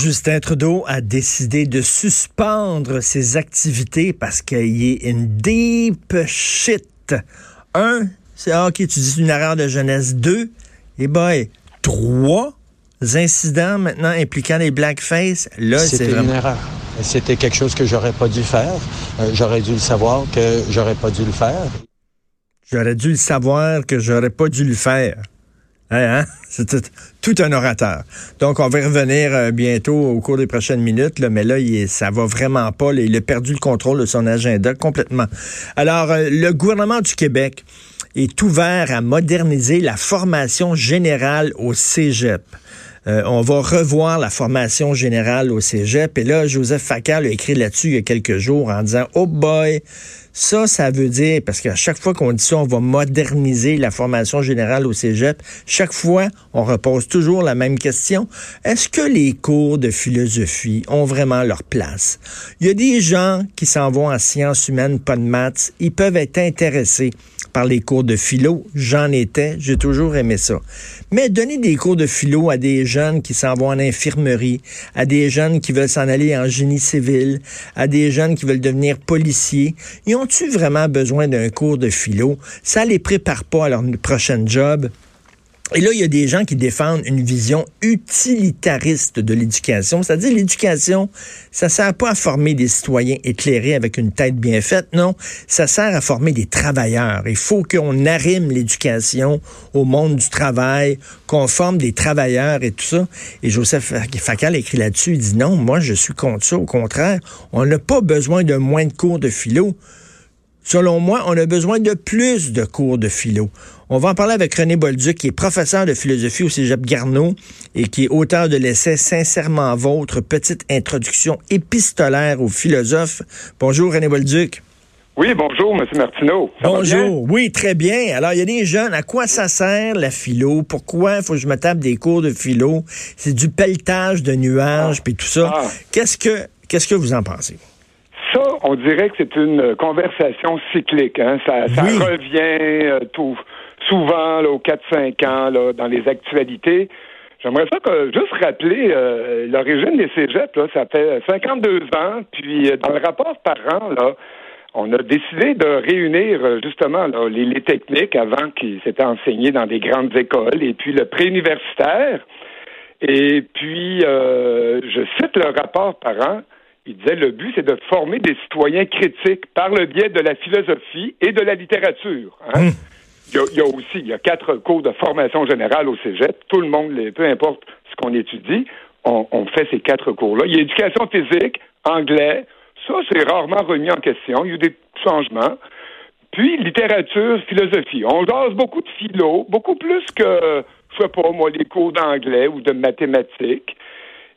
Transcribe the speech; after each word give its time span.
Justin 0.00 0.40
Trudeau 0.40 0.82
a 0.86 1.02
décidé 1.02 1.66
de 1.66 1.82
suspendre 1.82 3.02
ses 3.02 3.36
activités 3.36 4.14
parce 4.14 4.40
qu'il 4.40 4.82
est 4.82 5.10
une 5.10 5.36
deep 5.36 6.14
shit. 6.26 7.14
Un, 7.74 8.06
c'est 8.34 8.52
ah, 8.52 8.68
OK, 8.68 8.76
tu 8.76 8.86
dis 8.86 9.16
une 9.18 9.28
erreur 9.28 9.54
de 9.54 9.68
jeunesse. 9.68 10.14
Deux, 10.14 10.44
et 10.98 11.04
eh 11.04 11.06
boy, 11.06 11.50
trois 11.82 12.56
incidents 13.02 13.78
maintenant 13.78 14.08
impliquant 14.08 14.56
les 14.56 14.70
blackface. 14.70 15.50
Là, 15.58 15.78
c'est 15.80 16.06
vraiment... 16.06 16.30
une 16.30 16.36
erreur. 16.36 16.58
C'était 17.02 17.36
quelque 17.36 17.56
chose 17.56 17.74
que 17.74 17.84
j'aurais 17.84 18.12
pas 18.12 18.28
dû 18.28 18.42
faire. 18.42 18.72
Euh, 19.20 19.32
j'aurais 19.34 19.60
dû 19.60 19.72
le 19.72 19.78
savoir 19.78 20.24
que 20.34 20.62
j'aurais 20.70 20.94
pas 20.94 21.10
dû 21.10 21.26
le 21.26 21.32
faire. 21.32 21.70
J'aurais 22.70 22.94
dû 22.94 23.10
le 23.10 23.16
savoir 23.16 23.84
que 23.84 23.98
j'aurais 23.98 24.30
pas 24.30 24.48
dû 24.48 24.64
le 24.64 24.74
faire. 24.74 25.22
Hein? 25.92 26.24
C'est 26.48 26.90
tout, 27.20 27.34
un 27.38 27.52
orateur. 27.52 28.02
Donc, 28.38 28.60
on 28.60 28.68
va 28.68 28.78
revenir 28.84 29.34
euh, 29.34 29.50
bientôt 29.52 29.94
au 29.94 30.20
cours 30.20 30.36
des 30.36 30.46
prochaines 30.46 30.82
minutes, 30.82 31.18
mais 31.20 31.44
là, 31.44 31.58
il, 31.58 31.88
ça 31.88 32.10
va 32.10 32.26
vraiment 32.26 32.70
pas. 32.72 32.92
il 32.92 33.16
a 33.16 33.20
perdu 33.20 33.52
le 33.52 33.58
contrôle 33.58 34.00
de 34.00 34.06
son 34.06 34.26
agenda 34.26 34.74
complètement. 34.74 35.26
Alors, 35.76 36.10
euh, 36.10 36.28
le 36.30 36.52
gouvernement 36.52 37.00
du 37.00 37.14
Québec 37.14 37.64
est 38.14 38.42
ouvert 38.42 38.90
à 38.90 39.00
moderniser 39.00 39.80
la 39.80 39.96
formation 39.96 40.74
générale 40.74 41.52
au 41.56 41.72
cégep. 41.72 42.42
Euh, 43.08 43.22
on 43.26 43.40
va 43.40 43.60
revoir 43.60 44.18
la 44.20 44.30
formation 44.30 44.94
générale 44.94 45.50
au 45.50 45.60
cégep. 45.60 46.16
Et 46.18 46.24
là, 46.24 46.46
Joseph 46.46 46.82
Facal 46.82 47.26
a 47.26 47.28
écrit 47.28 47.54
là-dessus 47.54 47.88
il 47.88 47.94
y 47.94 47.98
a 47.98 48.02
quelques 48.02 48.38
jours 48.38 48.68
en 48.68 48.82
disant, 48.82 49.06
oh 49.14 49.26
boy, 49.26 49.82
ça, 50.32 50.68
ça 50.68 50.90
veut 50.90 51.08
dire, 51.08 51.42
parce 51.44 51.60
qu'à 51.60 51.74
chaque 51.74 51.98
fois 51.98 52.14
qu'on 52.14 52.32
dit 52.32 52.42
ça, 52.42 52.56
on 52.56 52.66
va 52.66 52.78
moderniser 52.78 53.76
la 53.76 53.90
formation 53.90 54.40
générale 54.40 54.86
au 54.86 54.92
cégep, 54.92 55.42
chaque 55.66 55.92
fois, 55.92 56.28
on 56.54 56.62
repose 56.62 57.08
toujours 57.08 57.42
la 57.42 57.56
même 57.56 57.78
question. 57.78 58.28
Est-ce 58.64 58.88
que 58.88 59.02
les 59.02 59.32
cours 59.32 59.78
de 59.78 59.90
philosophie 59.90 60.84
ont 60.86 61.04
vraiment 61.04 61.42
leur 61.42 61.64
place? 61.64 62.20
Il 62.60 62.68
y 62.68 62.70
a 62.70 62.74
des 62.74 63.00
gens 63.00 63.42
qui 63.56 63.66
s'en 63.66 63.90
vont 63.90 64.10
en 64.10 64.18
sciences 64.18 64.68
humaines, 64.68 65.00
pas 65.00 65.16
de 65.16 65.22
maths, 65.22 65.72
ils 65.80 65.92
peuvent 65.92 66.16
être 66.16 66.38
intéressés 66.38 67.10
par 67.52 67.64
les 67.64 67.80
cours 67.80 68.04
de 68.04 68.16
philo. 68.16 68.64
J'en 68.74 69.12
étais, 69.12 69.56
j'ai 69.58 69.76
toujours 69.76 70.16
aimé 70.16 70.36
ça. 70.36 70.60
Mais 71.10 71.28
donner 71.28 71.58
des 71.58 71.76
cours 71.76 71.96
de 71.96 72.06
philo 72.06 72.50
à 72.50 72.56
des 72.56 72.86
jeunes 72.86 73.22
qui 73.22 73.34
s'en 73.34 73.54
vont 73.54 73.68
en 73.68 73.78
infirmerie, 73.78 74.60
à 74.94 75.06
des 75.06 75.30
jeunes 75.30 75.60
qui 75.60 75.72
veulent 75.72 75.88
s'en 75.88 76.08
aller 76.08 76.36
en 76.36 76.48
génie 76.48 76.80
civil, 76.80 77.40
à 77.76 77.86
des 77.86 78.10
jeunes 78.10 78.34
qui 78.34 78.46
veulent 78.46 78.60
devenir 78.60 78.98
policiers, 78.98 79.74
ils 80.06 80.16
ont-tu 80.16 80.48
vraiment 80.48 80.88
besoin 80.88 81.28
d'un 81.28 81.50
cours 81.50 81.78
de 81.78 81.90
philo? 81.90 82.38
Ça 82.62 82.84
les 82.84 82.98
prépare 82.98 83.44
pas 83.44 83.66
à 83.66 83.68
leur 83.68 83.82
prochain 84.02 84.42
job. 84.46 84.88
Et 85.74 85.80
là, 85.80 85.90
il 85.94 86.00
y 86.00 86.02
a 86.02 86.08
des 86.08 86.28
gens 86.28 86.44
qui 86.44 86.54
défendent 86.54 87.00
une 87.06 87.22
vision 87.22 87.64
utilitariste 87.80 89.20
de 89.20 89.32
l'éducation. 89.32 90.02
C'est-à-dire, 90.02 90.34
l'éducation, 90.34 91.08
ça 91.50 91.70
sert 91.70 91.94
pas 91.94 92.10
à 92.10 92.14
former 92.14 92.52
des 92.52 92.68
citoyens 92.68 93.16
éclairés 93.24 93.74
avec 93.74 93.96
une 93.96 94.12
tête 94.12 94.36
bien 94.36 94.60
faite, 94.60 94.88
non. 94.92 95.14
Ça 95.46 95.66
sert 95.66 95.96
à 95.96 96.02
former 96.02 96.32
des 96.32 96.44
travailleurs. 96.44 97.22
Il 97.26 97.36
faut 97.36 97.62
qu'on 97.62 98.04
arrime 98.04 98.50
l'éducation 98.50 99.40
au 99.72 99.84
monde 99.84 100.16
du 100.16 100.28
travail, 100.28 100.98
qu'on 101.26 101.48
forme 101.48 101.78
des 101.78 101.94
travailleurs 101.94 102.62
et 102.62 102.72
tout 102.72 102.84
ça. 102.84 103.08
Et 103.42 103.48
Joseph 103.48 103.94
Facal 104.18 104.54
écrit 104.56 104.76
là-dessus, 104.76 105.12
il 105.12 105.18
dit 105.18 105.36
non, 105.36 105.56
moi, 105.56 105.80
je 105.80 105.94
suis 105.94 106.12
contre 106.12 106.44
ça. 106.44 106.56
Au 106.56 106.66
contraire, 106.66 107.18
on 107.52 107.64
n'a 107.64 107.78
pas 107.78 108.02
besoin 108.02 108.44
de 108.44 108.56
moins 108.56 108.84
de 108.84 108.92
cours 108.92 109.18
de 109.18 109.30
philo. 109.30 109.74
Selon 110.62 111.00
moi, 111.00 111.24
on 111.26 111.36
a 111.36 111.46
besoin 111.46 111.80
de 111.80 111.94
plus 111.94 112.52
de 112.52 112.64
cours 112.64 112.98
de 112.98 113.08
philo. 113.08 113.50
On 113.88 113.98
va 113.98 114.10
en 114.10 114.14
parler 114.14 114.34
avec 114.34 114.54
René 114.54 114.76
Bolduc, 114.76 115.18
qui 115.18 115.26
est 115.26 115.32
professeur 115.32 115.86
de 115.86 115.94
philosophie 115.94 116.44
au 116.44 116.48
Cégep 116.48 116.80
Garneau 116.86 117.34
et 117.74 117.88
qui 117.88 118.04
est 118.04 118.08
auteur 118.08 118.48
de 118.48 118.56
l'essai 118.56 118.96
Sincèrement 118.96 119.74
Vôtre, 119.76 120.20
petite 120.20 120.64
introduction 120.70 121.38
épistolaire 121.50 122.40
aux 122.40 122.48
philosophes. 122.48 123.22
Bonjour 123.58 123.92
René 123.92 124.08
Bolduc. 124.08 124.62
Oui, 125.14 125.34
bonjour, 125.34 125.74
M. 125.74 125.86
Martineau. 125.94 126.50
bonjour. 126.62 127.26
Oui, 127.30 127.52
très 127.52 127.74
bien. 127.74 128.16
Alors, 128.16 128.32
il 128.32 128.38
y 128.38 128.42
a 128.42 128.46
des 128.46 128.64
jeunes. 128.64 128.94
À 128.94 129.02
quoi 129.02 129.26
ça 129.26 129.46
sert 129.46 129.94
la 129.94 130.10
philo? 130.10 130.62
Pourquoi 130.62 131.18
il 131.18 131.22
faut 131.22 131.34
que 131.34 131.38
je 131.38 131.46
me 131.46 131.56
tape 131.56 131.80
des 131.80 131.96
cours 131.96 132.22
de 132.22 132.30
philo? 132.30 132.82
C'est 132.86 133.34
du 133.34 133.50
pelletage 133.50 134.22
de 134.22 134.32
nuages, 134.34 134.96
ah. 135.00 135.02
puis 135.04 135.14
tout 135.14 135.26
ça. 135.26 135.52
Ah. 135.54 135.68
Qu'est-ce 135.90 136.16
que 136.16 136.46
qu'est-ce 136.66 136.88
que 136.88 136.94
vous 136.94 137.12
en 137.12 137.22
pensez? 137.22 137.58
Ça, 138.32 138.40
on 138.62 138.74
dirait 138.76 139.10
que 139.10 139.16
c'est 139.18 139.36
une 139.36 139.76
conversation 139.76 140.58
cyclique. 140.72 141.18
Hein? 141.18 141.38
Ça, 141.46 141.64
revient 141.64 142.86
euh, 142.86 143.00
tout, 143.12 143.38
souvent 143.88 144.40
là, 144.40 144.48
aux 144.48 144.58
4-5 144.58 145.26
ans 145.26 145.50
là, 145.50 145.72
dans 145.72 145.86
les 145.86 146.06
actualités. 146.08 146.88
J'aimerais 147.42 147.66
ça 147.72 147.80
que, 147.80 148.12
juste 148.12 148.32
rappeler 148.42 148.90
euh, 148.94 149.46
l'origine 149.48 149.96
des 149.96 150.08
cégeps. 150.14 150.56
Là, 150.56 150.66
ça 150.72 150.86
fait 150.86 151.22
52 151.28 151.80
ans. 151.96 152.22
Puis 152.32 152.70
euh, 152.70 152.76
dans 152.76 152.92
le 152.92 153.00
rapport 153.04 153.36
par 153.42 153.56
an, 153.74 153.90
là, 153.90 154.14
on 154.74 154.90
a 154.92 154.98
décidé 154.98 155.54
de 155.54 155.66
réunir 155.66 156.40
justement 156.62 157.06
les, 157.28 157.44
les, 157.44 157.60
techniques 157.60 158.16
avant 158.16 158.50
qu'ils 158.56 158.80
s'étaient 158.82 159.04
enseignés 159.04 159.50
dans 159.50 159.66
des 159.66 159.80
grandes 159.80 160.16
écoles 160.16 160.62
et 160.62 160.72
puis 160.72 160.92
le 160.92 161.04
préuniversitaire. 161.04 162.20
Et 163.02 163.42
puis, 163.42 164.00
je 164.00 165.04
cite 165.20 165.36
le 165.36 165.50
rapport 165.50 165.96
par 165.96 166.14
an 166.26 166.42
il 166.86 166.96
disait 166.96 167.14
le 167.14 167.30
but, 167.30 167.52
c'est 167.54 167.64
de 167.64 167.78
former 167.88 168.18
des 168.18 168.36
citoyens 168.42 168.86
critiques 168.86 169.46
par 169.54 169.68
le 169.68 169.86
biais 169.86 170.08
de 170.08 170.20
la 170.20 170.34
philosophie 170.34 171.14
et 171.20 171.32
de 171.32 171.40
la 171.40 171.54
littérature. 171.54 172.36
Hein? 172.52 172.70
Hmm. 172.70 172.70
Il, 173.32 173.56
y 173.56 173.60
a, 173.60 173.64
aussi, 173.64 173.94
il 173.94 174.08
y 174.08 174.12
a 174.12 174.18
quatre 174.18 174.56
cours 174.56 174.82
de 174.82 174.90
formation 174.92 175.46
générale 175.46 175.88
au 175.88 175.96
Cégep. 175.98 176.36
Tout 176.48 176.60
le 176.60 176.68
monde, 176.68 176.92
peu 177.12 177.24
importe 177.24 177.62
ce 177.90 177.96
qu'on 177.96 178.12
étudie, 178.12 178.66
on, 179.04 179.46
fait 179.46 179.66
ces 179.70 179.80
quatre 179.80 180.12
cours-là. 180.12 180.44
Il 180.46 180.54
y 180.54 180.58
a 180.58 180.62
éducation 180.62 181.06
physique, 181.06 181.58
anglais. 181.84 182.44
Ça, 182.86 182.94
c'est 183.10 183.28
rarement 183.28 183.64
remis 183.64 183.90
en 183.90 184.00
question. 184.00 184.44
Il 184.44 184.48
y 184.48 184.50
a 184.52 184.54
eu 184.54 184.58
des 184.58 184.76
changements. 185.02 185.56
Puis, 186.32 186.58
littérature, 186.58 187.40
philosophie. 187.48 188.04
On 188.04 188.26
jase 188.26 188.54
beaucoup 188.54 188.82
de 188.82 188.88
philo, 188.98 189.46
beaucoup 189.48 189.76
plus 189.76 190.04
que, 190.14 190.62
je 190.90 191.02
sais 191.02 191.08
pas, 191.08 191.30
moi, 191.30 191.50
les 191.50 191.64
cours 191.64 191.92
d'anglais 191.92 192.48
ou 192.48 192.60
de 192.60 192.72
mathématiques. 192.72 193.76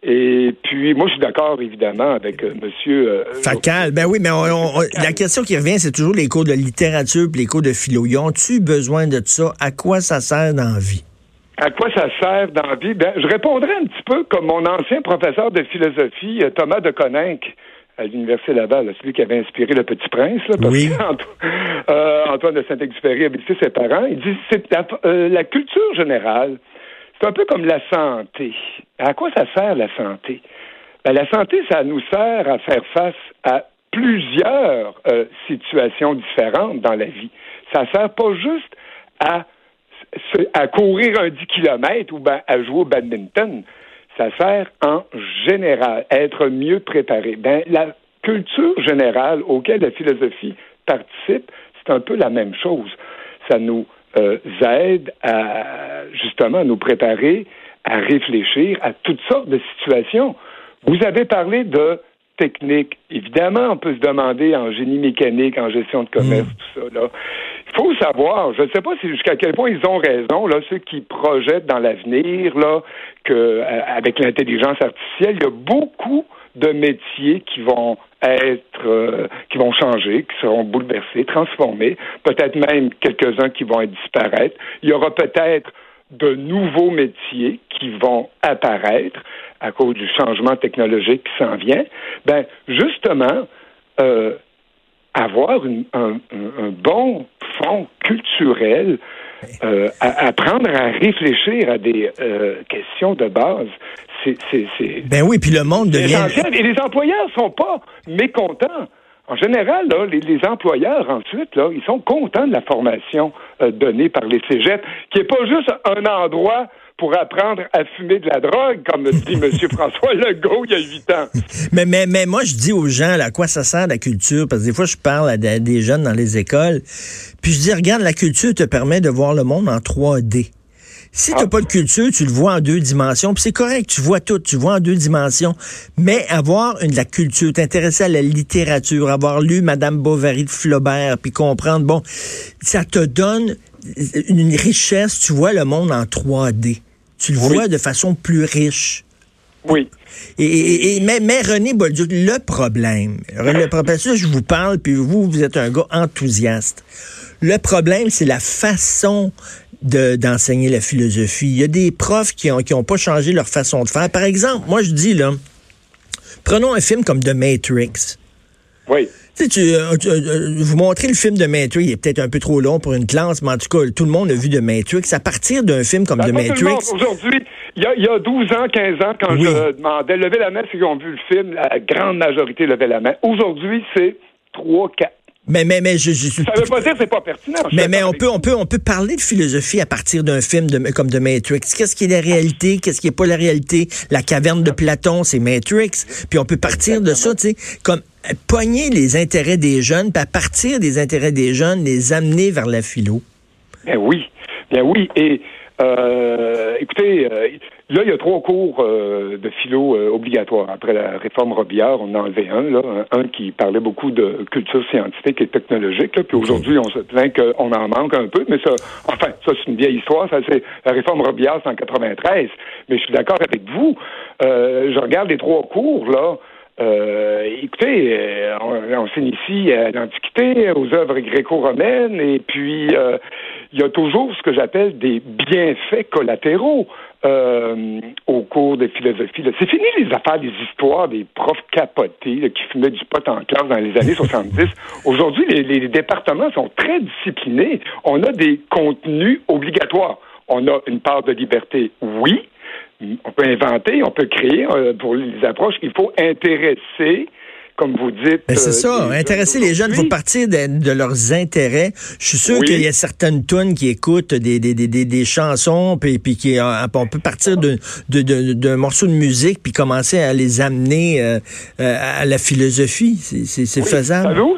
Et 0.04 0.54
puis, 0.64 0.94
moi, 0.94 1.08
je 1.08 1.14
suis 1.14 1.22
d'accord, 1.22 1.60
évidemment, 1.62 2.12
avec 2.12 2.44
euh, 2.44 2.54
Monsieur. 2.62 3.10
Euh, 3.10 3.24
Facal, 3.44 3.92
ben 3.92 4.06
oui, 4.06 4.20
mais 4.22 4.30
la 5.02 5.14
question 5.14 5.44
qui 5.44 5.58
revient, 5.58 5.80
c'est 5.80 5.92
toujours 5.92 6.14
les 6.14 6.28
cours 6.28 6.44
de 6.44 6.54
littérature 6.54 7.28
et 7.34 7.38
les 7.38 7.46
cours 7.46 7.62
de 7.62 7.74
philo. 7.74 8.06
Ils 8.06 8.18
ont-tu 8.18 8.60
besoin 8.60 9.08
de 9.08 9.22
ça? 9.26 9.54
À 9.60 9.72
quoi 9.72 10.02
ça 10.02 10.20
sert 10.20 10.54
dans 10.54 10.74
la 10.74 10.80
vie? 10.80 11.04
À 11.58 11.72
quoi 11.72 11.90
ça 11.96 12.08
sert 12.20 12.52
dans 12.52 12.68
la 12.68 12.76
vie? 12.76 12.94
Ben, 12.94 13.14
je 13.16 13.28
répondrai 13.28 13.72
un 13.82 13.86
petit 13.86 14.04
peu 14.06 14.24
comme 14.26 14.46
mon 14.46 14.64
ancien 14.66 15.02
professeur 15.02 15.52
de 15.52 15.64
philosophie, 15.64 16.40
euh, 16.44 16.50
Thomas 16.52 16.82
de 16.82 16.92
Coninck, 16.92 17.42
à 17.98 18.04
l'Université 18.04 18.54
Laval, 18.54 18.94
celui 19.00 19.14
qui 19.14 19.22
avait 19.22 19.40
inspiré 19.40 19.74
Le 19.74 19.84
Petit 19.84 20.10
Prince. 20.10 20.42
Là, 20.50 20.56
oui. 20.70 20.90
Antoine, 22.30 22.56
de 22.56 22.66
Saint-Exupéry 22.68 23.26
a 23.26 23.30
visité 23.30 23.58
ses 23.64 23.70
parents. 23.70 24.06
Il 24.06 24.20
dit 24.20 24.38
c'est 24.52 24.70
la 25.04 25.44
culture 25.46 25.96
générale 25.96 26.58
c'est 27.25 27.30
un 27.30 27.34
peu 27.34 27.46
comme 27.46 27.66
la 27.66 27.80
santé. 27.91 28.53
À 29.00 29.16
quoi 29.16 29.31
ça 29.36 29.46
sert 29.56 29.75
la 29.75 29.88
santé? 29.96 30.41
Ben, 31.03 31.13
la 31.13 31.28
santé, 31.30 31.59
ça 31.72 31.84
nous 31.84 32.00
sert 32.13 32.47
à 32.47 32.59
faire 32.59 32.86
face 32.94 33.16
à 33.44 33.66
plusieurs 33.91 34.94
euh, 35.12 35.25
situations 35.47 36.14
différentes 36.14 36.81
dans 36.81 36.94
la 36.94 37.06
vie. 37.06 37.31
Ça 37.74 37.85
sert 37.91 38.09
pas 38.12 38.34
juste 38.35 38.75
à, 39.19 39.46
courir 40.68 41.19
un 41.19 41.30
10 41.30 41.46
km 41.47 42.14
ou 42.14 42.19
ben, 42.19 42.41
à 42.47 42.62
jouer 42.62 42.81
au 42.81 42.85
badminton. 42.85 43.64
Ça 44.18 44.30
sert 44.40 44.69
en 44.85 45.03
général 45.47 46.06
à 46.12 46.18
être 46.18 46.47
mieux 46.47 46.80
préparé. 46.80 47.38
Ben, 47.38 47.64
la 47.68 47.96
culture 48.22 48.80
générale 48.84 49.41
auquel 49.47 49.81
la 49.81 49.91
philosophie 49.91 50.53
participe, 50.85 51.52
c'est 51.80 51.91
un 51.91 52.02
peu 52.02 52.16
la 52.16 52.30
même 52.30 52.53
chose. 52.53 52.91
Ça 53.50 53.58
nous 53.58 53.88
euh, 54.18 54.38
aide 54.62 55.14
à 55.22 56.03
justement 56.14 56.64
nous 56.64 56.78
préparer 56.78 57.46
à 57.84 57.98
réfléchir 57.98 58.78
à 58.81 58.94
toutes 58.94 59.22
sortes 59.30 59.50
de 59.50 59.59
situations. 59.78 60.36
Vous 60.88 60.98
avez 61.06 61.26
parlé 61.26 61.64
de 61.64 62.00
technique. 62.38 62.97
Évidemment, 63.09 63.70
on 63.72 63.78
peut 63.78 63.96
se 63.96 64.00
demander 64.00 64.56
en 64.56 64.72
génie 64.72 65.00
mécanique, 65.00 65.58
en 65.58 65.70
gestion 65.70 66.03
de 66.03 66.09
commerce, 66.09 66.47
mm. 66.47 66.56
tout 66.58 66.79
ça. 66.79 67.00
Là. 67.00 67.08
Il 67.67 67.76
faut 67.76 67.96
savoir, 67.96 68.53
je 68.53 68.64
ne 68.64 68.67
sais 68.73 68.82
pas 68.82 68.91
si 69.02 69.09
jusqu'à 69.09 69.35
quel 69.35 69.53
point 69.53 69.70
ils 69.70 69.85
ont 69.88 69.97
raison, 69.97 70.47
là, 70.47 70.59
ceux 70.70 70.79
qui 70.79 71.02
projettent 71.02 71.66
dans 71.66 71.79
l'avenir, 71.79 72.58
là, 72.58 72.82
que 73.23 73.34
euh, 73.34 73.82
avec 73.88 74.20
l'intelligence 74.20 74.78
artificielle, 74.82 75.38
il 75.40 75.44
y 75.44 75.47
a 75.47 75.50
beaucoup 75.50 76.26
de 76.55 76.69
métiers 76.69 77.41
qui 77.41 77.61
vont 77.61 77.97
être, 78.22 78.85
euh, 78.85 79.28
qui 79.49 79.57
vont 79.57 79.72
changer, 79.73 80.23
qui 80.23 80.35
seront 80.41 80.63
bouleversés, 80.63 81.25
transformés, 81.25 81.97
peut-être 82.23 82.55
même 82.55 82.90
quelques-uns 83.02 83.49
qui 83.49 83.63
vont 83.63 83.84
disparaître. 83.85 84.55
Il 84.81 84.90
y 84.90 84.93
aura 84.93 85.13
peut-être 85.13 85.72
de 86.11 86.35
nouveaux 86.35 86.91
métiers 86.91 87.59
qui 87.69 87.90
vont 87.90 88.29
apparaître 88.41 89.22
à 89.59 89.72
cause 89.72 89.96
du 89.96 90.07
changement 90.19 90.55
technologique 90.55 91.23
qui 91.23 91.43
s'en 91.43 91.55
vient. 91.55 91.84
Ben, 92.25 92.46
justement, 92.67 93.47
euh, 93.99 94.35
avoir 95.13 95.61
un, 95.93 96.19
un, 96.31 96.69
bon 96.72 97.25
fond 97.57 97.87
culturel 98.03 98.99
euh, 99.64 99.90
apprendre 99.99 100.70
à 100.70 100.91
réfléchir 100.91 101.70
à 101.70 101.78
des 101.78 102.11
euh, 102.20 102.55
questions 102.70 103.16
de 103.16 103.28
base. 103.28 103.67
C'est, 104.23 104.37
ben 105.08 105.22
oui, 105.22 105.37
puis 105.37 105.52
le 105.52 105.64
monde 105.64 105.91
devient... 105.91 106.26
Et 106.52 106.64
les 106.64 106.73
employeurs 106.82 107.29
sont 107.37 107.52
pas 107.52 107.79
mécontents. 108.08 108.87
En 109.28 109.35
général, 109.35 109.87
là, 109.87 110.05
les, 110.05 110.40
employeurs, 110.47 111.09
ensuite, 111.09 111.55
là, 111.55 111.70
ils 111.73 111.84
sont 111.84 111.99
contents 111.99 112.47
de 112.47 112.53
la 112.53 112.61
formation 112.61 113.34
euh, 113.61 113.72
donnée 113.72 114.09
par 114.09 114.26
les 114.26 114.40
cégeps, 114.49 114.84
qui 115.11 115.20
n'est 115.20 115.26
pas 115.26 115.46
juste 115.46 115.72
un 115.84 116.05
endroit 116.05 116.67
pour 116.97 117.14
apprendre 117.18 117.64
à 117.74 117.84
fumer 117.97 118.20
de 118.20 118.28
la 118.28 118.40
drogue, 118.40 118.82
comme 118.90 119.09
dit 119.12 119.34
M. 119.34 119.52
François 119.74 120.14
Legault 120.14 120.64
il 120.66 120.72
y 120.72 120.76
a 120.76 120.80
huit 120.80 121.09
ans. 121.12 121.28
Mais, 121.72 121.86
mais, 121.86 122.06
mais 122.06 122.26
moi, 122.26 122.44
je 122.44 122.56
dis 122.56 122.72
aux 122.72 122.88
gens, 122.88 123.18
là, 123.18 123.26
à 123.26 123.32
quoi 123.32 123.47
ça 123.47 123.64
sert 123.64 123.88
la 123.88 123.97
culture? 123.97 124.47
Parce 124.47 124.62
que 124.62 124.68
des 124.68 124.74
fois, 124.74 124.86
je 124.86 124.96
parle 124.96 125.30
à 125.30 125.38
des 125.38 125.82
jeunes 125.82 126.03
dans 126.03 126.14
les 126.14 126.38
écoles, 126.38 126.82
puis 127.42 127.52
je 127.52 127.59
dis, 127.59 127.74
regarde, 127.74 128.02
la 128.02 128.14
culture 128.14 128.53
te 128.53 128.64
permet 128.64 129.02
de 129.02 129.09
voir 129.09 129.34
le 129.34 129.44
monde 129.44 129.68
en 129.68 129.78
3D. 129.78 130.52
Si 131.18 131.32
tu 131.32 131.38
n'as 131.38 131.47
pas 131.47 131.62
de 131.62 131.66
culture, 131.66 132.12
tu 132.12 132.26
le 132.26 132.32
vois 132.32 132.56
en 132.56 132.59
deux 132.59 132.82
dimensions, 132.82 133.34
puis 133.34 133.41
c'est 133.41 133.53
correct, 133.53 133.90
tu 133.90 134.02
vois 134.02 134.20
tout, 134.20 134.38
tu 134.38 134.58
vois 134.58 134.76
en 134.76 134.80
deux 134.82 134.96
dimensions. 134.96 135.56
Mais 135.98 136.26
avoir 136.28 136.82
une, 136.84 136.91
de 136.91 136.96
la 136.98 137.06
culture, 137.06 137.53
t'intéresser 137.53 138.03
à 138.03 138.09
la 138.09 138.22
littérature, 138.22 139.09
avoir 139.09 139.40
lu 139.40 139.62
Madame 139.62 139.98
Bovary 139.98 140.44
de 140.44 140.50
Flaubert, 140.50 141.18
puis 141.18 141.32
comprendre, 141.32 141.86
bon, 141.86 142.03
ça 142.62 142.84
te 142.84 143.00
donne 143.00 143.56
une 144.28 144.55
richesse, 144.55 145.20
tu 145.20 145.34
vois 145.34 145.53
le 145.53 145.66
monde 145.66 145.91
en 145.91 146.03
3D. 146.03 146.82
Tu 147.17 147.32
le 147.32 147.37
vois 147.37 147.67
de 147.67 147.78
façon 147.78 148.16
plus 148.16 148.43
riche. 148.43 149.05
Oui. 149.67 149.90
Et, 150.37 150.99
mais, 151.02 151.20
mais, 151.20 151.41
René 151.41 151.73
Bolduc, 151.73 152.11
le 152.11 152.37
problème, 152.37 153.17
le 153.35 153.67
problème, 153.67 153.97
ça, 153.97 154.16
je 154.16 154.28
vous 154.28 154.41
parle, 154.41 154.79
puis 154.79 154.93
vous, 154.93 155.29
vous 155.29 155.43
êtes 155.43 155.58
un 155.58 155.70
gars 155.70 155.87
enthousiaste. 155.91 156.84
Le 157.41 157.58
problème, 157.58 158.09
c'est 158.09 158.26
la 158.26 158.40
façon 158.40 159.32
d'enseigner 159.82 160.70
la 160.70 160.81
philosophie. 160.81 161.47
Il 161.47 161.58
y 161.58 161.64
a 161.64 161.67
des 161.67 161.91
profs 161.91 162.34
qui 162.34 162.47
n'ont 162.47 162.64
qui 162.64 162.73
ont 162.73 162.84
pas 162.84 162.97
changé 162.97 163.34
leur 163.34 163.47
façon 163.47 163.84
de 163.84 163.90
faire. 163.90 164.09
Par 164.09 164.23
exemple, 164.23 164.67
moi 164.67 164.81
je 164.81 164.91
dis 164.91 165.14
là, 165.14 165.31
prenons 166.43 166.73
un 166.73 166.81
film 166.81 167.03
comme 167.03 167.22
The 167.22 167.34
Matrix. 167.34 168.17
Oui. 168.87 169.08
Tu, 169.35 169.49
tu, 169.49 169.59
euh, 169.59 169.91
euh, 170.05 170.64
vous 170.64 170.78
montrez 170.78 171.08
le 171.08 171.14
film 171.14 171.37
de 171.37 171.46
Matrix, 171.46 171.84
il 171.84 171.91
est 171.91 172.02
peut-être 172.02 172.20
un 172.20 172.29
peu 172.29 172.40
trop 172.40 172.61
long 172.61 172.79
pour 172.79 172.93
une 172.93 173.05
classe, 173.05 173.41
mais 173.41 173.52
en 173.52 173.58
tout 173.58 173.67
cas, 173.70 173.79
tout 173.93 174.05
le 174.05 174.11
monde 174.11 174.32
a 174.32 174.34
vu 174.34 174.47
de 174.47 174.59
Matrix. 174.59 175.14
À 175.14 175.20
partir 175.20 175.64
d'un 175.64 175.84
film 175.84 176.05
comme 176.05 176.20
ben, 176.20 176.29
The 176.29 176.34
Matrix. 176.34 176.93
Aujourd'hui, 176.93 177.41
il 177.76 177.84
y, 177.84 177.85
a, 177.85 177.96
il 177.96 178.03
y, 178.03 178.08
a, 178.08 178.20
12 178.20 178.52
ans, 178.53 178.67
15 178.72 178.96
ans, 179.03 179.14
quand 179.20 179.35
je 179.35 179.72
demandais, 179.73 180.16
lever 180.16 180.40
la 180.40 180.52
main, 180.52 180.61
ceux 180.72 180.78
qui 180.78 180.84
ont 180.84 180.97
vu 180.97 181.11
le 181.11 181.17
film, 181.29 181.53
la 181.53 181.79
grande 181.79 182.17
majorité 182.17 182.66
levait 182.66 182.87
la 182.87 183.02
main. 183.02 183.16
Aujourd'hui, 183.23 183.84
c'est 183.96 184.16
3, 184.53 184.91
4, 184.97 185.11
mais, 185.47 185.64
mais, 185.64 185.80
mais 185.82 185.97
je, 185.97 186.12
je, 186.12 186.30
Ça 186.30 186.42
veut 186.56 186.64
pas 186.64 186.82
dire 186.82 186.94
que 186.94 186.97
c'est 187.00 187.09
pas 187.09 187.22
pertinent. 187.22 187.59
Mais, 187.72 187.88
mais 187.88 188.03
on 188.03 188.14
peut, 188.14 188.30
on 188.30 188.40
peut, 188.40 188.56
on 188.56 188.66
peut 188.66 188.80
parler 188.80 189.16
de 189.16 189.22
philosophie 189.22 189.80
à 189.80 189.86
partir 189.86 190.24
d'un 190.24 190.42
film 190.42 190.70
de, 190.70 190.80
comme 190.92 191.09
de 191.09 191.20
Matrix. 191.20 191.59
Qu'est-ce 191.59 191.96
qui 191.96 192.06
est 192.06 192.08
la 192.08 192.22
réalité? 192.22 192.80
Qu'est-ce 192.80 193.00
qui 193.00 193.08
est 193.08 193.16
pas 193.16 193.28
la 193.28 193.36
réalité? 193.36 193.88
La 194.09 194.24
caverne 194.24 194.64
de 194.64 194.72
Platon, 194.72 195.24
c'est 195.24 195.40
Matrix. 195.40 195.92
Puis 196.30 196.40
on 196.40 196.46
peut 196.46 196.58
partir 196.58 197.00
de 197.02 197.14
ça, 197.14 197.36
tu 197.36 197.50
sais, 197.50 197.56
comme 197.84 198.02
pogner 198.47 198.90
les 198.90 199.16
intérêts 199.16 199.58
des 199.58 199.84
jeunes, 199.84 200.12
puis 200.12 200.22
à 200.22 200.26
partir 200.26 200.80
des 200.80 200.97
intérêts 200.97 201.32
des 201.32 201.53
jeunes, 201.53 201.84
les 201.84 202.12
amener 202.12 202.50
vers 202.50 202.66
la 202.66 202.82
philo. 202.82 203.22
Ben 203.86 203.98
oui. 203.98 204.24
Bien 204.72 204.82
oui. 204.82 205.09
Et, 205.16 205.41
euh, 205.82 206.76
écoutez, 206.80 207.30
euh, 207.32 207.50
Là, 207.88 208.02
il 208.04 208.10
y 208.10 208.12
a 208.12 208.18
trois 208.18 208.42
cours 208.42 208.80
euh, 208.80 209.38
de 209.38 209.50
philo 209.62 209.96
euh, 209.96 210.10
obligatoires. 210.10 210.72
Après 210.72 210.92
la 210.92 211.20
réforme 211.20 211.54
Robillard, 211.54 212.02
on 212.02 212.06
en 212.06 212.16
a 212.16 212.20
enlevé 212.24 212.50
un, 212.50 212.64
là, 212.64 212.82
un, 213.12 213.26
qui 213.26 213.52
parlait 213.52 213.80
beaucoup 213.80 214.10
de 214.10 214.44
culture 214.50 214.84
scientifique 214.90 215.40
et 215.40 215.48
technologique. 215.48 216.14
puis 216.14 216.36
aujourd'hui, 216.36 216.80
on 216.80 216.90
se 216.90 216.98
plaint 216.98 217.32
qu'on 217.32 217.72
en 217.72 217.88
manque 217.88 218.18
un 218.18 218.28
peu, 218.28 218.44
mais 218.50 218.58
ça, 218.66 218.72
enfin, 219.08 219.34
ça 219.46 219.52
c'est 219.54 219.72
une 219.72 219.78
vieille 219.78 219.98
histoire. 219.98 220.28
Ça, 220.32 220.40
c'est 220.50 220.64
la 220.84 220.94
réforme 220.94 221.22
Robillard, 221.22 221.60
c'est 221.62 221.70
en 221.70 221.76
93. 221.76 222.50
Mais 222.90 222.98
je 222.98 223.04
suis 223.04 223.14
d'accord 223.14 223.38
avec 223.40 223.62
vous. 223.70 223.96
Euh, 224.44 224.92
je 224.92 225.00
regarde 225.00 225.30
les 225.30 225.38
trois 225.38 225.62
cours 225.62 226.10
là. 226.10 226.38
Euh, 226.80 227.44
écoutez, 227.62 228.54
on, 228.62 228.82
on 228.98 229.08
s'initie 229.10 229.72
à 229.72 229.92
l'Antiquité, 229.92 230.72
aux 230.72 230.94
œuvres 230.94 231.20
gréco-romaines, 231.20 232.20
et 232.20 232.40
puis 232.40 232.88
il 233.72 233.80
y 233.80 233.84
a 233.84 233.90
toujours 233.90 234.34
ce 234.36 234.42
que 234.44 234.54
j'appelle 234.54 234.98
des 234.98 235.22
bienfaits 235.22 236.10
collatéraux 236.12 236.88
euh, 237.26 238.00
au 238.28 238.42
cours 238.42 238.78
de 238.78 238.88
philosophie. 238.88 239.44
C'est 239.58 239.70
fini 239.70 239.84
les 239.98 240.14
affaires, 240.14 240.38
les 240.40 240.52
histoires 240.64 241.08
des 241.08 241.26
profs 241.34 241.64
capotés 241.72 242.52
qui 242.52 242.64
fumaient 242.72 242.92
du 242.92 243.04
pot 243.06 243.28
en 243.28 243.44
classe 243.44 243.68
dans 243.68 243.80
les 243.80 243.98
années 243.98 244.14
70. 244.16 244.66
Aujourd'hui, 245.06 245.46
les, 245.50 245.64
les, 245.64 245.88
départements 245.88 246.52
sont 246.52 246.70
très 246.76 247.00
disciplinés. 247.00 247.80
On 248.04 248.22
a 248.22 248.32
des 248.32 248.60
contenus 248.70 249.42
obligatoires. 249.48 250.20
On 250.48 250.68
a 250.68 250.82
une 250.86 251.00
part 251.00 251.24
de 251.24 251.32
liberté, 251.32 251.92
oui. 252.02 252.48
On 253.02 253.32
peut 253.32 253.46
inventer, 253.46 254.03
on 254.03 254.12
peut 254.12 254.28
créer 254.28 254.66
euh, 254.66 254.94
pour 254.94 255.16
les 255.16 255.44
approches. 255.46 255.76
Il 255.82 255.92
faut 255.96 256.12
intéresser 256.18 257.27
comme 257.75 257.96
vous 257.98 258.12
dites. 258.12 258.44
c'est 258.48 258.72
ça, 258.72 259.08
euh, 259.08 259.12
intéresser 259.12 259.60
les 259.60 259.74
jeunes, 259.74 259.92
il 259.92 259.96
faut 259.96 260.10
partir 260.10 260.48
de, 260.48 260.92
leurs 260.92 261.34
intérêts. 261.34 261.92
Je 262.20 262.25
suis 262.25 262.38
sûr 262.38 262.60
qu'il 262.62 262.82
y 262.82 262.88
a 262.88 262.92
certaines 262.92 263.46
tunes 263.46 263.74
qui 263.74 263.89
écoutent 263.89 264.34
des, 264.34 264.60
des, 264.60 264.74
des, 264.74 264.88
des 264.88 265.25
chansons, 265.25 265.98
puis, 266.00 266.20
puis 266.20 266.38
qui, 266.38 266.58
euh, 266.58 266.63
on 266.94 267.08
peut 267.08 267.20
partir 267.20 267.58
d'un 267.58 267.75
de, 268.10 268.22
de, 268.22 268.53
de, 268.53 268.75
morceau 268.75 269.08
de 269.08 269.12
musique, 269.12 269.62
puis 269.62 269.74
commencer 269.74 270.20
à 270.20 270.34
les 270.34 270.62
amener 270.62 271.22
euh, 271.22 271.39
à 271.80 272.25
la 272.25 272.38
philosophie. 272.38 273.15
C'est 273.18 273.82
faisable. 273.82 274.34
Savez-vous, 274.34 274.58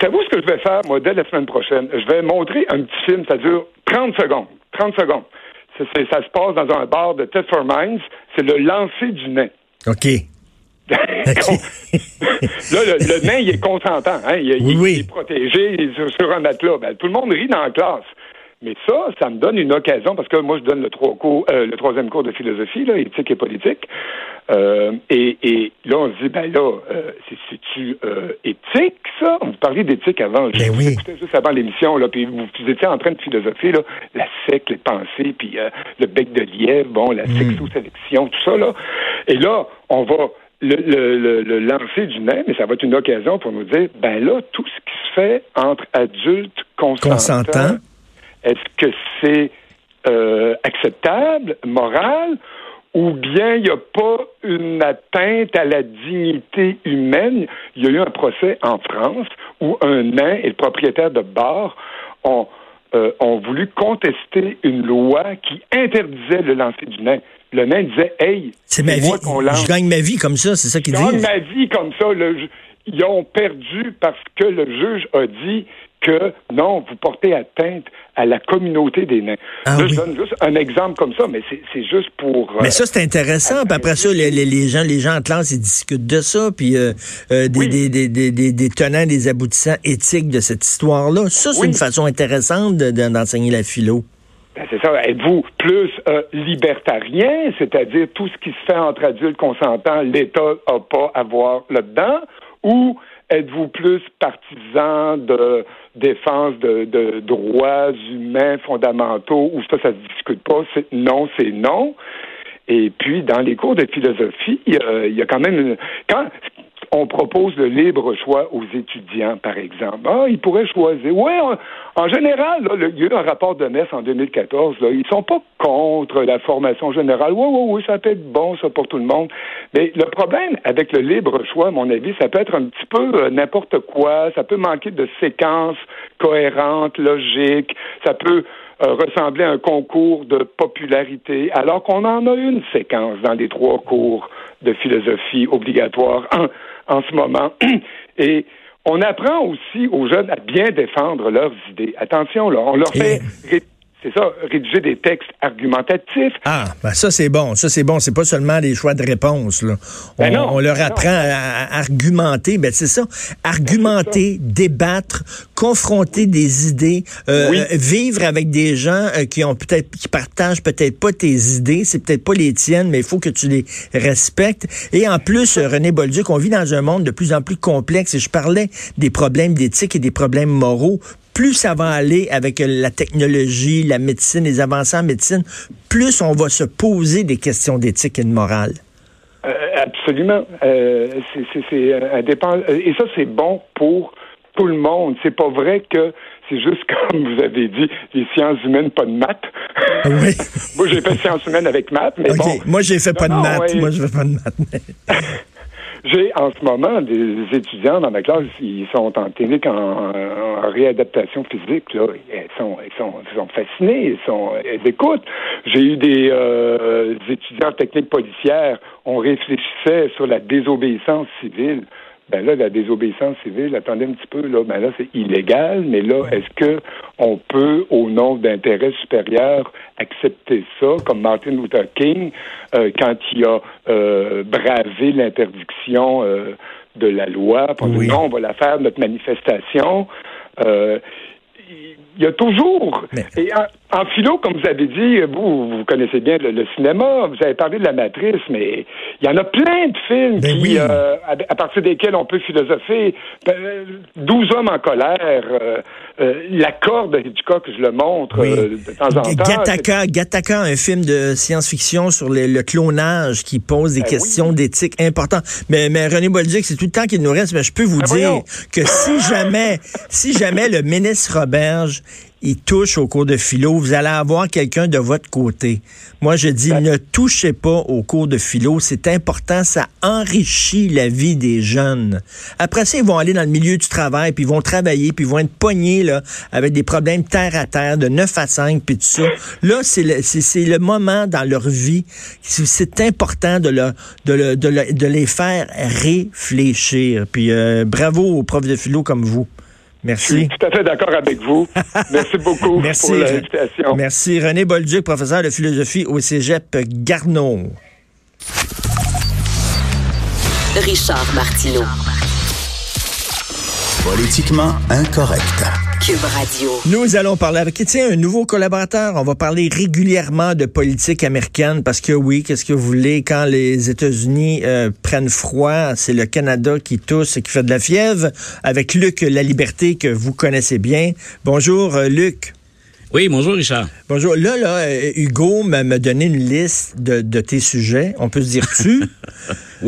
savez 0.00 0.16
ce 0.24 0.36
que 0.36 0.42
je 0.42 0.46
vais 0.46 0.58
faire, 0.58 0.80
moi, 0.86 1.00
dès 1.00 1.14
la 1.14 1.24
semaine 1.28 1.46
prochaine? 1.46 1.88
Je 1.92 2.06
vais 2.10 2.22
montrer 2.22 2.66
un 2.70 2.80
petit 2.80 3.04
film, 3.04 3.24
ça 3.28 3.36
dure 3.36 3.66
30 3.86 4.14
secondes. 4.16 4.46
30 4.72 4.94
secondes. 4.98 5.24
Ça, 5.78 5.84
ça 6.10 6.22
se 6.22 6.30
passe 6.30 6.54
dans 6.54 6.74
un 6.74 6.86
bar 6.86 7.14
de 7.14 7.24
Ted 7.26 7.46
for 7.50 7.64
Minds. 7.64 8.02
C'est 8.34 8.42
le 8.42 8.58
lancer 8.58 9.12
du 9.12 9.28
nain. 9.28 9.48
OK. 9.86 10.06
là, 10.88 10.98
le, 12.70 13.26
nain, 13.26 13.38
il 13.38 13.50
est 13.50 13.60
consentant. 13.60 14.20
Hein? 14.24 14.36
Il, 14.36 14.52
est 14.52 15.08
protégé 15.08 15.74
il 15.74 15.90
est 15.90 15.94
sur, 16.18 16.32
un 16.32 16.40
matelas. 16.40 16.78
Ben, 16.78 16.94
tout 16.96 17.06
le 17.06 17.12
monde 17.12 17.32
rit 17.32 17.48
dans 17.48 17.62
la 17.62 17.70
classe. 17.70 18.04
Mais 18.62 18.74
ça, 18.88 19.08
ça 19.20 19.28
me 19.28 19.36
donne 19.36 19.58
une 19.58 19.72
occasion, 19.72 20.16
parce 20.16 20.28
que 20.28 20.38
moi, 20.38 20.58
je 20.58 20.64
donne 20.64 20.82
le, 20.82 20.88
cours, 20.88 21.44
euh, 21.52 21.66
le 21.66 21.76
troisième 21.76 22.08
cours 22.08 22.22
de 22.22 22.32
philosophie, 22.32 22.86
là, 22.86 22.96
éthique 22.96 23.30
et 23.30 23.36
politique. 23.36 23.86
Euh, 24.50 24.92
et, 25.10 25.36
et, 25.42 25.72
là, 25.84 25.98
on 25.98 26.12
se 26.12 26.22
dit, 26.22 26.28
ben 26.30 26.50
là, 26.50 26.72
euh, 26.90 27.10
c'est-tu 27.50 27.98
éthique, 28.44 28.96
ça? 29.20 29.38
Vous 29.42 29.52
parliez 29.60 29.84
d'éthique 29.84 30.20
avant. 30.22 30.48
Ben 30.48 30.70
oui. 30.76 30.96
juste 31.20 31.34
avant 31.34 31.50
l'émission, 31.50 31.98
là, 31.98 32.08
puis 32.08 32.24
vous, 32.24 32.46
étiez 32.66 32.86
en 32.86 32.96
train 32.96 33.12
de 33.12 33.20
philosopher, 33.20 33.72
là, 33.72 33.80
la 34.14 34.26
sec, 34.48 34.70
les 34.70 34.78
pensées, 34.78 35.34
puis 35.36 35.58
le 35.98 36.06
bec 36.06 36.32
de 36.32 36.42
lièvre, 36.42 36.88
bon, 36.90 37.10
la 37.10 37.24
mm. 37.24 37.36
sexo-sélection, 37.36 38.28
tout 38.28 38.42
ça, 38.44 38.56
là. 38.56 38.72
Et 39.28 39.34
là, 39.34 39.66
on 39.90 40.04
va 40.04 40.30
le, 40.60 41.42
le, 41.42 41.58
lancer 41.60 42.06
du 42.06 42.20
nain, 42.20 42.42
mais 42.46 42.54
ça 42.54 42.66
va 42.66 42.74
être 42.74 42.82
une 42.82 42.94
occasion 42.94 43.38
pour 43.38 43.52
nous 43.52 43.64
dire, 43.64 43.88
ben 44.00 44.24
là, 44.24 44.40
tout 44.52 44.64
ce 44.64 44.80
qui 44.80 45.08
se 45.08 45.12
fait 45.14 45.42
entre 45.54 45.84
adultes 45.92 46.64
consentants, 46.76 47.76
est-ce 48.46 48.86
que 48.86 48.92
c'est 49.20 49.50
euh, 50.08 50.54
acceptable, 50.62 51.56
moral, 51.66 52.38
ou 52.94 53.10
bien 53.10 53.56
il 53.56 53.64
n'y 53.64 53.70
a 53.70 53.76
pas 53.76 54.24
une 54.42 54.82
atteinte 54.82 55.54
à 55.56 55.64
la 55.64 55.82
dignité 55.82 56.78
humaine? 56.84 57.46
Il 57.74 57.84
y 57.84 57.88
a 57.88 57.90
eu 57.90 58.00
un 58.00 58.10
procès 58.10 58.58
en 58.62 58.78
France 58.78 59.26
où 59.60 59.76
un 59.82 60.02
nain 60.04 60.38
et 60.42 60.48
le 60.48 60.54
propriétaire 60.54 61.10
de 61.10 61.20
bar 61.20 61.76
ont, 62.24 62.46
euh, 62.94 63.10
ont 63.20 63.40
voulu 63.40 63.66
contester 63.68 64.56
une 64.62 64.86
loi 64.86 65.36
qui 65.36 65.60
interdisait 65.72 66.42
le 66.42 66.54
lancer 66.54 66.86
du 66.86 67.02
nain 67.02 67.18
le 67.52 67.66
nain 67.66 67.82
disait 67.82 68.12
Hey, 68.20 68.52
c'est 68.64 68.82
ma 68.82 68.94
vie. 68.94 69.02
Je 69.02 69.68
gagne 69.68 69.88
ma 69.88 70.00
vie 70.00 70.16
comme 70.16 70.36
ça, 70.36 70.56
c'est 70.56 70.68
ça 70.68 70.80
qu'il 70.80 70.94
dit. 70.94 71.02
Je 71.02 71.10
gagne 71.10 71.20
ma 71.20 71.38
vie 71.38 71.68
comme 71.68 71.90
ça. 71.98 72.06
ils 72.86 73.04
ont 73.04 73.24
perdu 73.24 73.94
parce 74.00 74.18
que 74.36 74.46
le 74.46 74.66
juge 74.66 75.08
a 75.12 75.26
dit 75.26 75.66
que 76.00 76.32
non, 76.52 76.84
vous 76.88 76.96
portez 76.96 77.34
atteinte 77.34 77.86
à 78.14 78.24
la 78.24 78.38
communauté 78.38 79.06
des 79.06 79.20
nains. 79.20 79.36
Ah 79.64 79.76
je 79.78 79.94
donne 79.94 80.16
juste 80.16 80.34
un 80.40 80.54
exemple 80.54 80.94
comme 80.96 81.12
ça, 81.14 81.26
mais 81.28 81.40
c'est 81.50 81.84
juste 81.84 82.10
pour. 82.16 82.52
mais 82.62 82.70
ça, 82.70 82.86
c'est 82.86 83.02
intéressant. 83.02 83.64
Puis 83.64 83.74
après 83.74 83.96
ça, 83.96 84.12
les, 84.12 84.30
les, 84.30 84.68
gens, 84.68 84.82
les 84.82 85.00
gens 85.00 85.16
en 85.16 85.22
classe, 85.22 85.50
ils 85.50 85.60
discutent 85.60 86.06
de 86.06 86.20
ça, 86.20 86.50
puis 86.56 86.76
euh, 86.76 86.92
euh, 87.32 87.48
des, 87.48 87.68
des, 87.68 88.08
des, 88.08 88.30
des, 88.30 88.52
des, 88.52 88.68
tenants, 88.68 89.06
des 89.06 89.28
aboutissants 89.28 89.76
éthiques 89.84 90.28
de 90.28 90.40
cette 90.40 90.64
histoire-là. 90.64 91.28
Ça, 91.28 91.52
c'est 91.52 91.66
une 91.66 91.74
façon 91.74 92.06
intéressante 92.06 92.76
d'enseigner 92.76 93.50
la 93.50 93.62
philo. 93.62 94.04
Ben, 94.54 94.66
c'est 94.70 94.80
ça. 94.80 94.92
Êtes-vous 95.02 95.44
plus 95.58 95.90
euh, 96.08 96.22
libertarien, 96.32 97.52
c'est-à-dire 97.58 98.08
tout 98.14 98.28
ce 98.28 98.36
qui 98.38 98.50
se 98.50 98.72
fait 98.72 98.78
entre 98.78 99.04
adultes 99.04 99.36
consentants, 99.36 100.00
l'État 100.02 100.54
n'a 100.70 100.80
pas 100.80 101.10
à 101.14 101.22
voir 101.22 101.64
là-dedans, 101.68 102.20
ou 102.62 102.98
êtes-vous 103.30 103.68
plus 103.68 104.02
partisan 104.18 105.16
de 105.16 105.64
défense 105.94 106.54
de, 106.58 107.20
droits 107.20 107.92
humains 108.10 108.58
fondamentaux, 108.58 109.50
ou 109.52 109.62
ça, 109.70 109.78
ça 109.82 109.90
se 109.90 110.14
discute 110.14 110.42
pas, 110.42 110.64
c'est 110.74 110.92
non, 110.92 111.28
c'est 111.38 111.50
non. 111.50 111.94
Et 112.68 112.90
puis, 112.90 113.22
dans 113.22 113.40
les 113.40 113.56
cours 113.56 113.74
de 113.74 113.86
philosophie, 113.86 114.60
il 114.66 114.74
y 115.14 115.22
a 115.22 115.26
quand 115.26 115.40
même... 115.40 115.76
Quand, 116.08 116.26
on 116.96 117.06
propose 117.06 117.54
le 117.56 117.66
libre 117.66 118.14
choix 118.14 118.48
aux 118.52 118.64
étudiants, 118.72 119.36
par 119.36 119.58
exemple. 119.58 120.00
Ah, 120.06 120.24
ils 120.28 120.38
pourraient 120.38 120.66
choisir. 120.66 121.14
Oui, 121.14 121.32
en, 121.96 122.08
général, 122.08 122.64
là, 122.64 122.70
il 122.74 122.98
y 122.98 123.02
a 123.02 123.06
eu 123.06 123.12
un 123.12 123.22
rapport 123.22 123.54
de 123.54 123.66
Metz 123.66 123.88
en 123.92 124.02
2014. 124.02 124.76
Là, 124.80 124.88
ils 124.90 125.06
sont 125.10 125.22
pas 125.22 125.40
contre 125.58 126.22
la 126.22 126.38
formation 126.38 126.92
générale. 126.92 127.32
Oui, 127.32 127.46
oui, 127.48 127.64
oui, 127.68 127.84
ça 127.86 127.98
peut 127.98 128.10
être 128.10 128.32
bon, 128.32 128.56
ça, 128.56 128.70
pour 128.70 128.88
tout 128.88 128.96
le 128.96 129.04
monde. 129.04 129.28
Mais 129.74 129.92
le 129.94 130.04
problème 130.06 130.56
avec 130.64 130.92
le 130.96 131.02
libre 131.02 131.42
choix, 131.52 131.68
à 131.68 131.70
mon 131.70 131.90
avis, 131.90 132.14
ça 132.20 132.28
peut 132.28 132.40
être 132.40 132.54
un 132.54 132.64
petit 132.64 132.86
peu 132.86 133.24
euh, 133.24 133.30
n'importe 133.30 133.78
quoi. 133.80 134.30
Ça 134.34 134.42
peut 134.42 134.56
manquer 134.56 134.90
de 134.90 135.06
séquences 135.20 135.76
cohérentes, 136.18 136.96
logiques. 136.96 137.76
Ça 138.06 138.14
peut 138.14 138.44
euh, 138.82 138.94
ressembler 138.94 139.44
à 139.44 139.50
un 139.50 139.58
concours 139.58 140.24
de 140.26 140.38
popularité, 140.38 141.50
alors 141.52 141.82
qu'on 141.82 142.04
en 142.04 142.26
a 142.26 142.34
une 142.34 142.62
séquence 142.72 143.18
dans 143.22 143.32
les 143.32 143.48
trois 143.48 143.78
cours 143.78 144.28
de 144.62 144.72
philosophie 144.74 145.46
obligatoires 145.50 146.28
en, 146.88 147.02
ce 147.02 147.14
moment. 147.14 147.52
Et 148.18 148.44
on 148.84 149.00
apprend 149.00 149.40
aussi 149.46 149.88
aux 149.88 150.08
jeunes 150.08 150.30
à 150.30 150.36
bien 150.36 150.70
défendre 150.70 151.30
leurs 151.30 151.54
idées. 151.70 151.94
Attention, 151.98 152.50
là, 152.50 152.60
on 152.60 152.76
leur 152.76 152.92
fait 152.92 153.20
c'est 154.06 154.18
ça, 154.18 154.32
rédiger 154.50 154.80
des 154.80 154.96
textes 154.96 155.28
argumentatifs. 155.40 156.32
Ah, 156.44 156.66
ben 156.82 156.92
ça 156.92 157.10
c'est 157.10 157.28
bon, 157.28 157.54
ça 157.54 157.68
c'est 157.68 157.82
bon. 157.82 157.98
C'est 157.98 158.14
pas 158.14 158.24
seulement 158.24 158.60
des 158.60 158.74
choix 158.74 158.94
de 158.94 159.04
réponse. 159.04 159.62
Là. 159.62 159.76
Ben 160.18 160.36
on, 160.36 160.60
leur 160.60 160.80
apprend 160.80 161.08
à, 161.08 161.76
argumenter. 161.76 162.58
Ben 162.58 162.70
c'est 162.72 162.86
ça, 162.86 163.02
argumenter, 163.42 164.38
débattre, 164.40 165.24
confronter 165.54 166.26
des 166.26 166.68
idées, 166.68 167.04
euh, 167.28 167.64
vivre 167.72 168.22
avec 168.22 168.50
des 168.50 168.76
gens 168.76 169.08
euh, 169.16 169.24
qui 169.24 169.42
ont 169.44 169.54
peut-être, 169.54 169.90
qui 169.90 170.08
partagent 170.08 170.62
peut-être 170.62 171.00
pas 171.00 171.12
tes 171.12 171.34
idées, 171.56 171.84
c'est 171.84 171.98
peut-être 171.98 172.22
pas 172.22 172.34
les 172.34 172.52
tiennes, 172.52 172.90
mais 172.90 172.98
il 172.98 173.04
faut 173.04 173.18
que 173.18 173.30
tu 173.30 173.48
les 173.48 173.64
respectes. 173.92 174.66
Et 174.92 175.08
en 175.08 175.18
plus, 175.18 175.58
René 175.58 175.90
Bolduc, 175.90 176.30
on 176.30 176.38
vit 176.38 176.50
dans 176.50 176.74
un 176.74 176.82
monde 176.82 177.02
de 177.02 177.10
plus 177.10 177.32
en 177.32 177.42
plus 177.42 177.56
complexe. 177.56 178.14
Et 178.14 178.18
je 178.18 178.30
parlais 178.30 178.68
des 178.98 179.10
problèmes 179.10 179.54
d'éthique 179.54 179.96
et 179.96 179.98
des 179.98 180.10
problèmes 180.10 180.50
moraux 180.50 181.00
plus 181.36 181.52
ça 181.52 181.74
va 181.74 181.90
aller 181.90 182.28
avec 182.30 182.62
la 182.66 182.90
technologie, 182.90 183.82
la 183.82 183.98
médecine, 183.98 184.44
les 184.44 184.58
avancées 184.58 184.96
en 184.96 185.02
médecine, 185.02 185.42
plus 185.90 186.22
on 186.22 186.32
va 186.32 186.48
se 186.48 186.64
poser 186.64 187.24
des 187.24 187.36
questions 187.36 187.76
d'éthique 187.76 188.18
et 188.18 188.24
de 188.24 188.32
morale. 188.32 188.72
Euh, 189.44 189.52
absolument. 189.76 190.46
Euh, 190.62 191.08
c'est. 191.52 191.92
Euh, 191.92 192.22
et 192.68 192.94
ça, 192.96 193.04
c'est 193.14 193.26
bon 193.26 193.60
pour 193.74 194.14
tout 194.56 194.66
le 194.66 194.78
monde. 194.78 195.16
C'est 195.22 195.36
pas 195.36 195.50
vrai 195.50 195.84
que 195.92 196.14
c'est 196.48 196.58
juste 196.58 196.82
comme 197.10 197.34
vous 197.34 197.42
avez 197.42 197.68
dit, 197.68 197.90
les 198.14 198.26
sciences 198.32 198.64
humaines, 198.64 198.90
pas 198.90 199.04
de 199.04 199.12
maths. 199.12 199.44
Oui. 200.06 200.34
Moi, 200.76 200.86
j'ai 200.88 201.02
fait 201.02 201.16
sciences 201.16 201.44
humaines 201.44 201.66
avec 201.66 201.92
maths, 201.92 202.14
mais 202.16 202.30
bon. 202.34 202.60
Moi, 202.64 202.80
j'ai 202.80 202.98
fait 202.98 203.12
pas 203.12 203.28
de 203.28 203.34
maths. 203.34 203.74
Moi, 203.74 203.90
je 203.90 204.06
fais 204.06 204.16
pas 204.16 204.24
de 204.24 204.30
maths. 204.30 204.82
J'ai 206.06 206.30
en 206.36 206.52
ce 206.52 206.64
moment 206.64 207.00
des 207.02 207.46
étudiants 207.52 208.00
dans 208.00 208.12
ma 208.12 208.22
classe, 208.22 208.44
ils 208.60 208.86
sont 208.94 209.12
en 209.18 209.30
technique 209.30 209.66
en, 209.66 210.12
réadaptation 210.70 211.44
physique. 211.44 211.92
Là. 211.94 212.06
Ils, 212.32 212.48
sont, 212.56 212.76
ils, 212.84 212.96
sont, 212.96 213.14
ils 213.28 213.36
sont 213.36 213.48
fascinés, 213.48 214.12
ils, 214.12 214.18
sont, 214.24 214.52
ils 214.64 214.88
écoutent. 214.88 215.24
J'ai 215.64 215.80
eu 215.80 215.96
des 215.96 216.28
euh, 216.30 217.16
étudiants 217.28 217.70
en 217.70 217.72
technique 217.72 218.08
policière, 218.08 218.78
on 219.04 219.16
réfléchissait 219.16 220.10
sur 220.14 220.26
la 220.26 220.38
désobéissance 220.38 221.26
civile 221.40 221.82
ben 222.28 222.44
là, 222.44 222.56
la 222.56 222.70
désobéissance 222.70 223.36
civile, 223.44 223.76
attendez 223.76 224.04
un 224.04 224.12
petit 224.12 224.26
peu, 224.26 224.46
là, 224.46 224.64
ben 224.64 224.80
là, 224.80 224.88
c'est 224.96 225.08
illégal, 225.14 225.84
mais 225.86 226.00
là, 226.00 226.24
est-ce 226.32 226.48
que 226.56 226.80
on 227.18 227.36
peut, 227.36 227.86
au 227.90 228.10
nom 228.10 228.34
d'intérêts 228.34 228.92
supérieurs, 229.00 229.72
accepter 229.96 230.64
ça, 230.80 230.96
comme 231.04 231.20
Martin 231.20 231.52
Luther 231.52 231.86
King, 231.94 232.32
euh, 232.74 232.90
quand 232.98 233.14
il 233.32 233.44
a 233.44 233.60
euh, 233.88 234.42
bravé 234.42 235.12
l'interdiction 235.12 236.24
euh, 236.24 236.56
de 236.96 237.06
la 237.06 237.26
loi, 237.26 237.68
pour 237.78 237.88
dire 237.88 238.12
non, 238.12 238.24
on 238.24 238.28
va 238.28 238.40
la 238.40 238.54
faire, 238.54 238.80
notre 238.80 238.98
manifestation. 238.98 240.08
il 240.58 242.22
y 242.22 242.26
a 242.26 242.32
toujours. 242.32 243.04
Et 243.36 243.50
en 243.92 244.04
philo, 244.06 244.38
comme 244.38 244.54
vous 244.54 244.68
avez 244.68 244.86
dit, 244.86 245.20
vous, 245.32 245.68
vous 245.68 245.84
connaissez 245.84 246.20
bien 246.20 246.38
le, 246.38 246.66
cinéma, 246.74 247.28
vous 247.28 247.36
avez 247.40 247.54
parlé 247.54 247.78
de 247.78 247.84
la 247.84 247.92
matrice, 247.92 248.42
mais 248.50 248.84
il 249.20 249.26
y 249.26 249.30
en 249.30 249.36
a 249.36 249.44
plein 249.44 249.88
de 249.88 249.96
films 250.08 250.40
ben 250.40 250.58
qui, 250.60 250.76
euh, 250.76 251.16
à, 251.26 251.54
partir 251.54 251.82
desquels 251.82 252.16
on 252.16 252.24
peut 252.24 252.40
philosopher. 252.40 253.14
Ben, 253.46 253.54
douze 254.16 254.48
hommes 254.52 254.68
en 254.68 254.80
colère, 254.80 255.18
euh, 255.22 255.76
euh, 256.20 256.42
La 256.50 256.72
corde 256.72 257.12
de 257.12 257.28
Hitchcock, 257.28 257.64
je 257.66 257.80
le 257.80 257.92
montre 257.92 258.38
de 258.38 258.96
temps 258.96 259.06
en 259.06 259.22
temps. 259.22 259.44
Gattaca, 259.44 260.06
Gattaca, 260.06 260.62
un 260.62 260.76
film 260.76 261.04
de 261.04 261.34
science-fiction 261.36 262.10
sur 262.10 262.28
le, 262.28 262.62
clonage 262.62 263.44
qui 263.44 263.60
pose 263.60 263.94
des 263.94 264.00
ben 264.00 264.08
questions 264.08 264.52
d'éthique 264.52 265.00
importantes. 265.00 265.44
Mais, 265.68 265.88
mais 265.88 266.08
René 266.08 266.28
Bolduc, 266.28 266.64
c'est 266.64 266.74
tout 266.74 266.86
le 266.86 266.90
temps 266.90 267.04
qu'il 267.04 267.22
nous 267.22 267.30
reste, 267.30 267.52
mais 267.52 267.62
je 267.62 267.72
peux 267.72 267.84
vous 267.84 268.02
dire 268.02 268.40
que 268.72 268.80
si 268.84 269.20
jamais, 269.20 269.78
si 270.08 270.32
jamais 270.32 270.68
le 270.68 270.82
ministre 270.82 271.38
Roberge 271.38 272.02
il 272.46 272.56
touche 272.56 272.96
au 272.96 273.08
cours 273.08 273.26
de 273.26 273.36
philo, 273.36 273.76
vous 273.76 273.92
allez 273.92 274.06
avoir 274.06 274.46
quelqu'un 274.46 274.86
de 274.86 274.98
votre 274.98 275.28
côté. 275.28 275.80
Moi, 276.20 276.36
je 276.36 276.48
dis, 276.48 276.72
ne 276.72 276.96
touchez 276.96 277.52
pas 277.52 277.78
au 277.88 278.04
cours 278.04 278.28
de 278.28 278.38
philo. 278.38 278.78
C'est 278.78 279.08
important, 279.08 279.64
ça 279.64 279.88
enrichit 280.00 280.88
la 280.88 281.08
vie 281.08 281.34
des 281.34 281.60
jeunes. 281.60 282.20
Après 282.60 282.84
ça, 282.84 282.98
ils 282.98 283.04
vont 283.04 283.18
aller 283.18 283.32
dans 283.32 283.42
le 283.42 283.48
milieu 283.48 283.76
du 283.76 283.88
travail, 283.88 284.30
puis 284.30 284.44
ils 284.44 284.48
vont 284.48 284.62
travailler, 284.62 285.12
puis 285.12 285.24
ils 285.24 285.28
vont 285.28 285.40
être 285.40 285.50
pognés 285.50 286.04
là, 286.04 286.22
avec 286.52 286.72
des 286.72 286.84
problèmes 286.84 287.24
terre 287.24 287.56
à 287.56 287.66
terre, 287.66 287.98
de 287.98 288.06
9 288.06 288.38
à 288.38 288.46
5, 288.46 288.80
puis 288.80 288.96
tout 288.96 289.02
ça. 289.04 289.24
Là, 289.62 289.80
c'est 289.82 290.04
le, 290.04 290.22
c'est, 290.22 290.64
le 290.64 290.78
moment 290.78 291.26
dans 291.26 291.42
leur 291.42 291.68
vie. 291.68 292.04
C'est 292.42 293.00
important 293.00 293.58
de, 293.58 293.70
le, 293.70 293.92
de, 294.24 294.54
de, 294.54 294.92
de, 294.92 295.06
les 295.08 295.26
faire 295.26 295.66
réfléchir. 295.74 297.26
Puis 297.32 297.50
euh, 297.50 297.84
bravo 297.84 298.22
aux 298.22 298.44
profs 298.44 298.66
de 298.66 298.76
philo 298.76 299.02
comme 299.02 299.24
vous. 299.24 299.48
Merci. 300.06 300.32
Je 300.34 300.38
suis 300.38 300.48
tout 300.48 300.66
à 300.66 300.70
fait 300.70 300.84
d'accord 300.84 301.14
avec 301.14 301.40
vous. 301.42 301.68
Merci 302.12 302.38
beaucoup 302.38 302.78
Merci. 302.80 303.06
pour 303.08 303.16
l'invitation. 303.16 303.96
Merci. 303.96 304.40
René 304.40 304.64
Bolduc, 304.64 305.02
professeur 305.04 305.42
de 305.42 305.50
philosophie 305.50 306.04
au 306.06 306.20
cégep 306.20 306.76
Garneau. 306.88 307.58
Richard 310.76 311.26
Martineau. 311.34 311.84
Politiquement 314.04 314.74
incorrect. 314.90 315.85
Cube 316.06 316.22
Radio. 316.22 316.70
Nous 316.86 317.16
allons 317.16 317.36
parler 317.36 317.58
avec 317.58 317.82
tiens, 317.84 318.12
un 318.12 318.14
nouveau 318.14 318.46
collaborateur. 318.46 319.16
On 319.16 319.24
va 319.24 319.34
parler 319.34 319.68
régulièrement 319.72 320.54
de 320.54 320.64
politique 320.64 321.24
américaine 321.24 321.82
parce 321.82 322.00
que 322.00 322.12
oui, 322.12 322.44
qu'est-ce 322.44 322.64
que 322.64 322.72
vous 322.72 322.86
voulez, 322.86 323.24
quand 323.24 323.44
les 323.44 323.90
États-Unis 323.90 324.60
euh, 324.64 324.92
prennent 325.02 325.28
froid, 325.28 325.96
c'est 325.96 326.12
le 326.12 326.26
Canada 326.26 326.78
qui 326.78 327.00
tousse 327.00 327.36
et 327.36 327.42
qui 327.42 327.50
fait 327.50 327.64
de 327.64 327.70
la 327.70 327.80
fièvre. 327.80 328.30
Avec 328.62 328.94
Luc 328.94 329.22
La 329.22 329.42
Liberté 329.42 329.96
que 329.96 330.06
vous 330.06 330.32
connaissez 330.32 330.78
bien. 330.78 331.10
Bonjour 331.44 331.96
euh, 331.96 332.06
Luc. 332.06 332.52
Oui, 333.12 333.28
bonjour 333.28 333.54
Richard. 333.54 333.88
Bonjour. 334.08 334.36
Là, 334.36 334.56
là, 334.56 334.76
euh, 334.76 335.10
Hugo 335.16 335.64
m'a 335.64 335.82
donné 335.82 336.26
une 336.26 336.38
liste 336.38 337.00
de, 337.00 337.20
de, 337.20 337.40
tes 337.40 337.58
sujets. 337.58 338.14
On 338.20 338.28
peut 338.28 338.42
se 338.42 338.50
dire 338.50 338.68
tu. 338.76 339.02